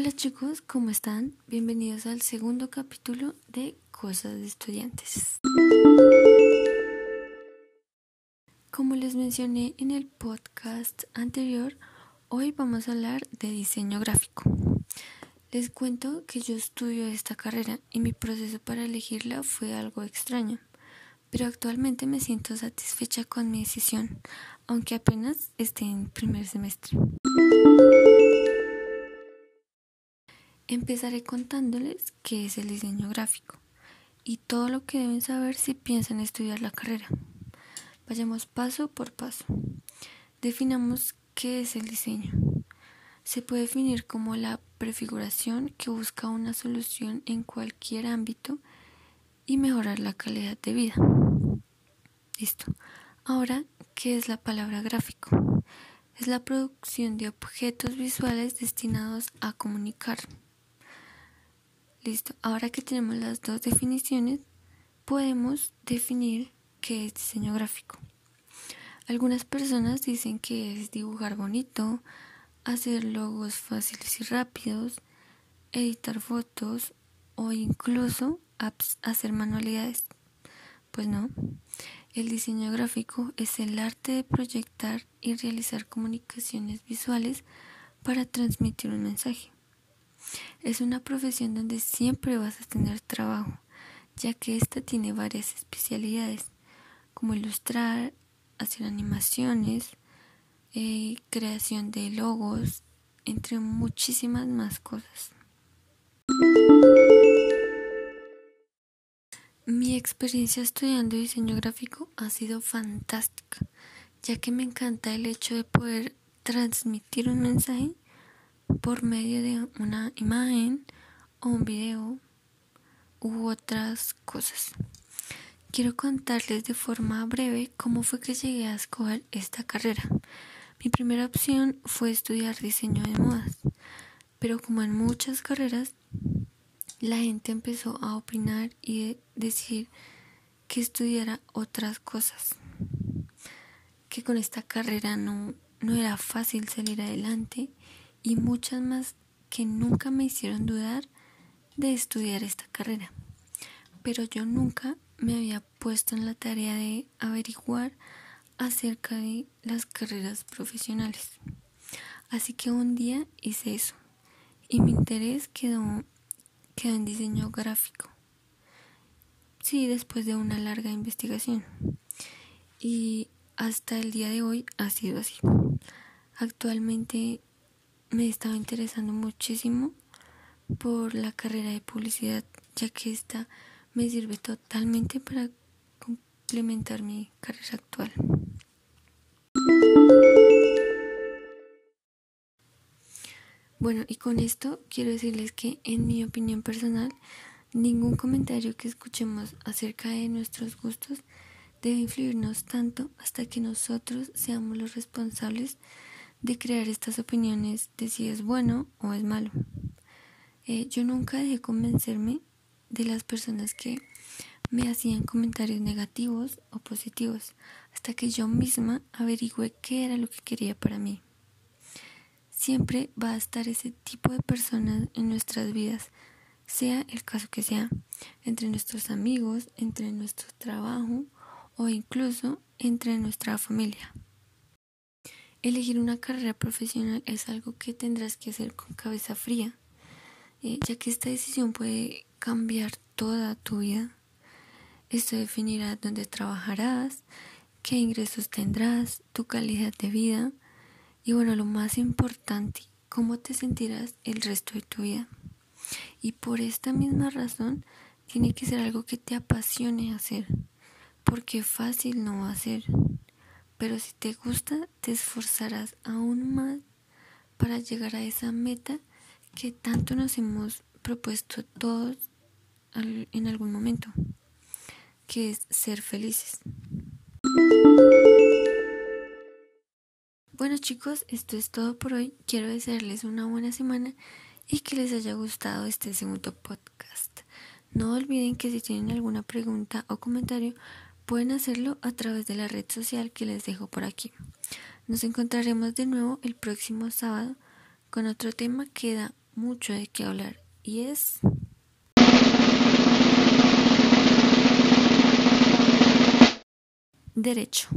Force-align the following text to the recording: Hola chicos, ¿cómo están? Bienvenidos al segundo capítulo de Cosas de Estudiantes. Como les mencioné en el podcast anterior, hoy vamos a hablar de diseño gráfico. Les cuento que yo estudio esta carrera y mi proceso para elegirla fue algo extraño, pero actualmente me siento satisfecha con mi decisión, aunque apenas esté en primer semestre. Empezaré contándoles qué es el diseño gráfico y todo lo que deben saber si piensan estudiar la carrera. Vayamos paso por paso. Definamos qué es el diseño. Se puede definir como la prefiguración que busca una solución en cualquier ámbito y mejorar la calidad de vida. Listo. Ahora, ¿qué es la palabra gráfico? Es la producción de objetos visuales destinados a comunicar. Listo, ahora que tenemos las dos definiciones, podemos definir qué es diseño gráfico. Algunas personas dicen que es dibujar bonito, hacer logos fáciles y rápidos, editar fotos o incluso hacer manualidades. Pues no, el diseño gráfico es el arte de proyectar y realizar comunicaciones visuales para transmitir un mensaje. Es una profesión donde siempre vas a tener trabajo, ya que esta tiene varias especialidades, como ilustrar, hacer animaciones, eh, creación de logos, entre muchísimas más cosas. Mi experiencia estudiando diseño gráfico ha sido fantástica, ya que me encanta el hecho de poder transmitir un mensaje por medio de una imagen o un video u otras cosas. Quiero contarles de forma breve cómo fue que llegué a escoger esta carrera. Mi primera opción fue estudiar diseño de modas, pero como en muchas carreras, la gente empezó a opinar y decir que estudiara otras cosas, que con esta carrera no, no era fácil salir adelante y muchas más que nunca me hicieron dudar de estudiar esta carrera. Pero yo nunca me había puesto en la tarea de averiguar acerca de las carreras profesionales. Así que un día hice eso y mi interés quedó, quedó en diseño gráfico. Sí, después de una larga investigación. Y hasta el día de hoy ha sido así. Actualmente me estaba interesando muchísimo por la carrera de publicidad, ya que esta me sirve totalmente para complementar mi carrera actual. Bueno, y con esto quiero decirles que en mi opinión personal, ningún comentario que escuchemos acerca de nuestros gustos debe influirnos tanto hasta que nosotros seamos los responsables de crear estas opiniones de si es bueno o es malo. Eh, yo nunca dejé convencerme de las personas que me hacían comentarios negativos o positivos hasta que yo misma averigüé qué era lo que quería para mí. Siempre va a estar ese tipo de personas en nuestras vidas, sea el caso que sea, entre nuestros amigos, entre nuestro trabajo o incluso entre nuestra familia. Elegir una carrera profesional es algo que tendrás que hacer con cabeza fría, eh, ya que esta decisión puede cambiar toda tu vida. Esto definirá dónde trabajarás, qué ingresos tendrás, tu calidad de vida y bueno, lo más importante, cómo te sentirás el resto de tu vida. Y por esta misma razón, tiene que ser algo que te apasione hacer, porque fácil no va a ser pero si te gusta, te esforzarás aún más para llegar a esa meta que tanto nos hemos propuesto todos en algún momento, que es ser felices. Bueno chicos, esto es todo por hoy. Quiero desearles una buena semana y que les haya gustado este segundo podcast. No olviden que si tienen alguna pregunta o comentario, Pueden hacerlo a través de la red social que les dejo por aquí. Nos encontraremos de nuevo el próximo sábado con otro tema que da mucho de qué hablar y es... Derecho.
Hola 0.00 0.12
chicos, 0.12 0.62
¿cómo 0.62 0.90
están? 0.90 1.34
Bienvenidos 1.48 2.06
al 2.06 2.22
segundo 2.22 2.70
capítulo 2.70 3.34
de 3.48 3.76
Cosas 3.90 4.34
de 4.34 4.46
Estudiantes. 4.46 5.40
Como 8.70 8.94
les 8.94 9.16
mencioné 9.16 9.74
en 9.76 9.90
el 9.90 10.06
podcast 10.06 11.02
anterior, 11.14 11.76
hoy 12.28 12.52
vamos 12.52 12.86
a 12.86 12.92
hablar 12.92 13.22
de 13.40 13.50
diseño 13.50 13.98
gráfico. 13.98 14.44
Les 15.50 15.68
cuento 15.68 16.24
que 16.26 16.42
yo 16.42 16.54
estudio 16.54 17.08
esta 17.08 17.34
carrera 17.34 17.80
y 17.90 17.98
mi 17.98 18.12
proceso 18.12 18.60
para 18.60 18.84
elegirla 18.84 19.42
fue 19.42 19.74
algo 19.74 20.04
extraño, 20.04 20.60
pero 21.30 21.46
actualmente 21.46 22.06
me 22.06 22.20
siento 22.20 22.56
satisfecha 22.56 23.24
con 23.24 23.50
mi 23.50 23.64
decisión, 23.64 24.20
aunque 24.68 24.94
apenas 24.94 25.50
esté 25.58 25.86
en 25.86 26.08
primer 26.08 26.46
semestre. 26.46 26.96
Empezaré 30.70 31.22
contándoles 31.22 32.12
qué 32.22 32.44
es 32.44 32.58
el 32.58 32.68
diseño 32.68 33.08
gráfico 33.08 33.56
y 34.22 34.36
todo 34.36 34.68
lo 34.68 34.84
que 34.84 34.98
deben 34.98 35.22
saber 35.22 35.54
si 35.54 35.72
piensan 35.72 36.20
estudiar 36.20 36.60
la 36.60 36.70
carrera. 36.70 37.08
Vayamos 38.06 38.44
paso 38.44 38.88
por 38.88 39.10
paso. 39.10 39.46
Definamos 40.42 41.14
qué 41.32 41.62
es 41.62 41.74
el 41.74 41.86
diseño. 41.88 42.32
Se 43.24 43.40
puede 43.40 43.62
definir 43.62 44.04
como 44.04 44.36
la 44.36 44.60
prefiguración 44.76 45.72
que 45.78 45.88
busca 45.88 46.28
una 46.28 46.52
solución 46.52 47.22
en 47.24 47.44
cualquier 47.44 48.06
ámbito 48.06 48.58
y 49.46 49.56
mejorar 49.56 50.00
la 50.00 50.12
calidad 50.12 50.58
de 50.62 50.74
vida. 50.74 50.96
Listo. 52.38 52.74
Ahora, 53.24 53.64
¿qué 53.94 54.18
es 54.18 54.28
la 54.28 54.36
palabra 54.36 54.82
gráfico? 54.82 55.64
Es 56.18 56.26
la 56.26 56.44
producción 56.44 57.16
de 57.16 57.28
objetos 57.28 57.96
visuales 57.96 58.60
destinados 58.60 59.28
a 59.40 59.54
comunicar. 59.54 60.18
Listo, 62.08 62.34
ahora 62.40 62.70
que 62.70 62.80
tenemos 62.80 63.16
las 63.16 63.42
dos 63.42 63.60
definiciones, 63.60 64.40
podemos 65.04 65.74
definir 65.84 66.52
qué 66.80 67.04
es 67.04 67.12
diseño 67.12 67.52
gráfico. 67.52 67.98
Algunas 69.06 69.44
personas 69.44 70.00
dicen 70.00 70.38
que 70.38 70.72
es 70.72 70.90
dibujar 70.90 71.36
bonito, 71.36 72.02
hacer 72.64 73.04
logos 73.04 73.56
fáciles 73.56 74.22
y 74.22 74.24
rápidos, 74.24 75.02
editar 75.72 76.18
fotos 76.22 76.94
o 77.34 77.52
incluso 77.52 78.40
hacer 79.02 79.34
manualidades. 79.34 80.06
Pues 80.90 81.08
no, 81.08 81.28
el 82.14 82.30
diseño 82.30 82.72
gráfico 82.72 83.34
es 83.36 83.58
el 83.60 83.78
arte 83.78 84.12
de 84.12 84.24
proyectar 84.24 85.02
y 85.20 85.34
realizar 85.34 85.84
comunicaciones 85.84 86.82
visuales 86.86 87.44
para 88.02 88.24
transmitir 88.24 88.92
un 88.92 89.02
mensaje. 89.02 89.50
Es 90.62 90.80
una 90.80 91.00
profesión 91.00 91.54
donde 91.54 91.80
siempre 91.80 92.38
vas 92.38 92.60
a 92.60 92.64
tener 92.64 93.00
trabajo, 93.00 93.58
ya 94.16 94.34
que 94.34 94.56
esta 94.56 94.80
tiene 94.80 95.12
varias 95.12 95.54
especialidades, 95.54 96.46
como 97.14 97.34
ilustrar, 97.34 98.12
hacer 98.58 98.86
animaciones, 98.86 99.90
eh, 100.74 101.16
creación 101.30 101.90
de 101.90 102.10
logos, 102.10 102.82
entre 103.24 103.58
muchísimas 103.58 104.46
más 104.46 104.80
cosas. 104.80 105.32
Mi 109.66 109.96
experiencia 109.96 110.62
estudiando 110.62 111.16
diseño 111.16 111.54
gráfico 111.56 112.10
ha 112.16 112.30
sido 112.30 112.60
fantástica, 112.60 113.58
ya 114.22 114.36
que 114.36 114.50
me 114.50 114.62
encanta 114.62 115.14
el 115.14 115.26
hecho 115.26 115.56
de 115.56 115.64
poder 115.64 116.14
transmitir 116.42 117.28
un 117.28 117.40
mensaje 117.40 117.90
por 118.80 119.02
medio 119.02 119.42
de 119.42 119.68
una 119.78 120.12
imagen 120.16 120.84
o 121.40 121.48
un 121.48 121.64
video 121.64 122.18
u 123.20 123.48
otras 123.48 124.14
cosas. 124.24 124.72
Quiero 125.70 125.96
contarles 125.96 126.64
de 126.64 126.74
forma 126.74 127.24
breve 127.26 127.70
cómo 127.76 128.02
fue 128.02 128.20
que 128.20 128.34
llegué 128.34 128.66
a 128.66 128.74
escoger 128.74 129.24
esta 129.32 129.64
carrera. 129.64 130.02
Mi 130.82 130.90
primera 130.90 131.26
opción 131.26 131.78
fue 131.84 132.10
estudiar 132.10 132.56
diseño 132.56 133.02
de 133.02 133.18
modas, 133.18 133.58
pero 134.38 134.58
como 134.58 134.82
en 134.82 134.96
muchas 134.96 135.42
carreras, 135.42 135.94
la 137.00 137.16
gente 137.16 137.52
empezó 137.52 137.98
a 138.02 138.16
opinar 138.16 138.70
y 138.80 139.18
decir 139.34 139.88
que 140.68 140.80
estudiara 140.80 141.40
otras 141.52 141.98
cosas, 141.98 142.54
que 144.08 144.22
con 144.22 144.36
esta 144.36 144.62
carrera 144.62 145.16
no, 145.16 145.54
no 145.80 145.94
era 145.94 146.16
fácil 146.16 146.68
salir 146.68 147.00
adelante 147.02 147.70
y 148.22 148.36
muchas 148.36 148.80
más 148.82 149.14
que 149.50 149.64
nunca 149.64 150.10
me 150.10 150.24
hicieron 150.24 150.66
dudar 150.66 151.08
de 151.76 151.94
estudiar 151.94 152.42
esta 152.42 152.66
carrera. 152.72 153.12
Pero 154.02 154.24
yo 154.24 154.44
nunca 154.44 154.96
me 155.16 155.34
había 155.34 155.60
puesto 155.78 156.14
en 156.14 156.26
la 156.26 156.34
tarea 156.34 156.74
de 156.74 157.06
averiguar 157.18 157.92
acerca 158.58 159.16
de 159.16 159.46
las 159.62 159.86
carreras 159.86 160.44
profesionales. 160.44 161.38
Así 162.30 162.52
que 162.52 162.70
un 162.70 162.94
día 162.94 163.26
hice 163.40 163.74
eso 163.74 163.94
y 164.68 164.80
mi 164.80 164.90
interés 164.92 165.48
quedó, 165.48 166.04
quedó 166.74 166.94
en 166.94 167.04
diseño 167.04 167.50
gráfico. 167.50 168.10
Sí, 169.62 169.86
después 169.86 170.26
de 170.26 170.36
una 170.36 170.58
larga 170.58 170.90
investigación. 170.90 171.64
Y 172.78 173.28
hasta 173.56 173.98
el 173.98 174.12
día 174.12 174.28
de 174.28 174.42
hoy 174.42 174.66
ha 174.76 174.90
sido 174.90 175.20
así. 175.20 175.36
Actualmente 176.36 177.40
me 178.10 178.28
estaba 178.28 178.56
interesando 178.56 179.12
muchísimo 179.12 179.92
por 180.78 181.14
la 181.14 181.32
carrera 181.32 181.70
de 181.70 181.80
publicidad, 181.80 182.44
ya 182.76 182.88
que 182.88 183.10
esta 183.10 183.48
me 183.94 184.08
sirve 184.08 184.36
totalmente 184.36 185.20
para 185.20 185.48
complementar 185.98 187.02
mi 187.02 187.30
carrera 187.40 187.74
actual. 187.74 188.12
Bueno, 193.80 194.04
y 194.08 194.16
con 194.16 194.38
esto 194.40 194.80
quiero 194.88 195.10
decirles 195.10 195.52
que 195.52 195.78
en 195.84 196.06
mi 196.06 196.24
opinión 196.24 196.62
personal, 196.62 197.10
ningún 197.72 198.16
comentario 198.16 198.76
que 198.76 198.88
escuchemos 198.88 199.54
acerca 199.64 200.08
de 200.08 200.28
nuestros 200.28 200.76
gustos 200.76 201.20
debe 201.80 201.96
influirnos 201.96 202.64
tanto 202.64 203.10
hasta 203.18 203.46
que 203.46 203.60
nosotros 203.60 204.32
seamos 204.34 204.76
los 204.76 204.94
responsables 204.94 205.76
de 206.42 206.58
crear 206.58 206.88
estas 206.88 207.18
opiniones 207.18 207.90
de 207.96 208.08
si 208.08 208.28
es 208.28 208.42
bueno 208.42 208.86
o 208.98 209.12
es 209.12 209.22
malo. 209.22 209.50
Eh, 210.66 210.86
yo 210.88 211.04
nunca 211.04 211.38
dejé 211.38 211.60
convencerme 211.60 212.40
de 212.90 213.04
las 213.04 213.24
personas 213.24 213.74
que 213.74 213.98
me 214.70 214.90
hacían 214.90 215.22
comentarios 215.22 215.80
negativos 215.80 216.60
o 216.70 216.78
positivos 216.78 217.54
hasta 217.92 218.14
que 218.14 218.30
yo 218.30 218.48
misma 218.48 219.02
averigüé 219.12 219.74
qué 219.80 220.04
era 220.04 220.16
lo 220.16 220.28
que 220.28 220.38
quería 220.44 220.78
para 220.78 220.98
mí. 220.98 221.22
Siempre 222.50 223.10
va 223.20 223.30
a 223.30 223.36
estar 223.36 223.68
ese 223.68 223.92
tipo 223.92 224.32
de 224.32 224.40
personas 224.40 225.08
en 225.14 225.28
nuestras 225.28 225.72
vidas, 225.72 226.10
sea 226.66 227.06
el 227.08 227.24
caso 227.24 227.48
que 227.50 227.62
sea, 227.62 227.88
entre 228.42 228.68
nuestros 228.68 229.10
amigos, 229.10 229.70
entre 229.76 230.12
nuestro 230.12 230.48
trabajo 230.58 231.24
o 231.76 231.88
incluso 231.88 232.60
entre 232.78 233.16
nuestra 233.18 233.56
familia. 233.58 234.12
Elegir 235.60 235.98
una 235.98 236.18
carrera 236.18 236.54
profesional 236.54 237.22
es 237.26 237.48
algo 237.48 237.76
que 237.76 237.92
tendrás 237.92 238.36
que 238.36 238.50
hacer 238.50 238.74
con 238.74 238.94
cabeza 238.94 239.34
fría, 239.34 239.76
eh, 240.62 240.78
ya 240.86 240.94
que 240.94 241.10
esta 241.10 241.30
decisión 241.30 241.72
puede 241.72 242.26
cambiar 242.38 242.92
toda 243.16 243.56
tu 243.56 243.80
vida. 243.80 244.14
Esto 245.10 245.34
definirá 245.34 245.96
dónde 245.96 246.26
trabajarás, 246.26 247.24
qué 247.82 247.96
ingresos 247.96 248.48
tendrás, 248.50 249.22
tu 249.32 249.46
calidad 249.46 249.92
de 249.98 250.10
vida 250.10 250.52
y 251.24 251.32
bueno, 251.32 251.56
lo 251.56 251.64
más 251.64 251.98
importante, 251.98 252.82
cómo 253.08 253.38
te 253.38 253.52
sentirás 253.52 254.14
el 254.22 254.40
resto 254.40 254.74
de 254.74 254.82
tu 254.82 255.02
vida. 255.02 255.28
Y 256.22 256.32
por 256.32 256.60
esta 256.60 256.92
misma 256.92 257.30
razón, 257.30 257.84
tiene 258.26 258.54
que 258.54 258.66
ser 258.66 258.78
algo 258.78 259.04
que 259.04 259.16
te 259.16 259.34
apasione 259.34 260.14
hacer, 260.14 260.46
porque 261.24 261.64
fácil 261.64 262.22
no 262.22 262.42
va 262.42 262.50
a 262.52 262.56
ser 262.56 262.84
pero 263.78 263.98
si 264.00 264.12
te 264.12 264.34
gusta, 264.34 264.88
te 265.00 265.12
esforzarás 265.12 265.96
aún 266.04 266.54
más 266.54 266.80
para 267.56 267.78
llegar 267.78 268.16
a 268.16 268.22
esa 268.22 268.52
meta 268.52 268.98
que 269.54 269.72
tanto 269.72 270.14
nos 270.16 270.36
hemos 270.36 270.82
propuesto 271.02 271.64
todos 271.64 272.16
en 272.94 273.46
algún 273.46 273.72
momento, 273.72 274.08
que 275.26 275.50
es 275.50 275.66
ser 275.70 276.02
felices. 276.02 276.58
Bueno 280.52 280.76
chicos, 280.78 281.24
esto 281.28 281.56
es 281.56 281.70
todo 281.70 281.98
por 281.98 282.14
hoy. 282.14 282.34
Quiero 282.46 282.66
desearles 282.66 283.22
una 283.22 283.46
buena 283.46 283.70
semana 283.70 284.12
y 284.66 284.80
que 284.80 284.96
les 284.96 285.12
haya 285.12 285.34
gustado 285.34 285.86
este 285.86 286.12
segundo 286.14 286.52
podcast. 286.52 287.40
No 287.92 288.14
olviden 288.14 288.56
que 288.56 288.70
si 288.72 288.80
tienen 288.80 289.12
alguna 289.12 289.42
pregunta 289.42 290.04
o 290.08 290.18
comentario, 290.18 290.74
Pueden 291.28 291.52
hacerlo 291.52 291.98
a 292.00 292.12
través 292.12 292.46
de 292.46 292.54
la 292.54 292.68
red 292.68 292.86
social 292.88 293.30
que 293.32 293.44
les 293.44 293.66
dejo 293.66 293.86
por 293.86 294.02
aquí. 294.02 294.32
Nos 295.06 295.24
encontraremos 295.24 295.94
de 295.94 296.06
nuevo 296.06 296.40
el 296.42 296.54
próximo 296.54 297.10
sábado 297.10 297.54
con 298.08 298.24
otro 298.24 298.50
tema 298.50 298.86
que 298.86 299.12
da 299.12 299.34
mucho 299.54 299.92
de 299.92 300.06
qué 300.06 300.24
hablar 300.24 300.62
y 300.82 301.00
es... 301.02 301.40
Derecho. 307.34 307.90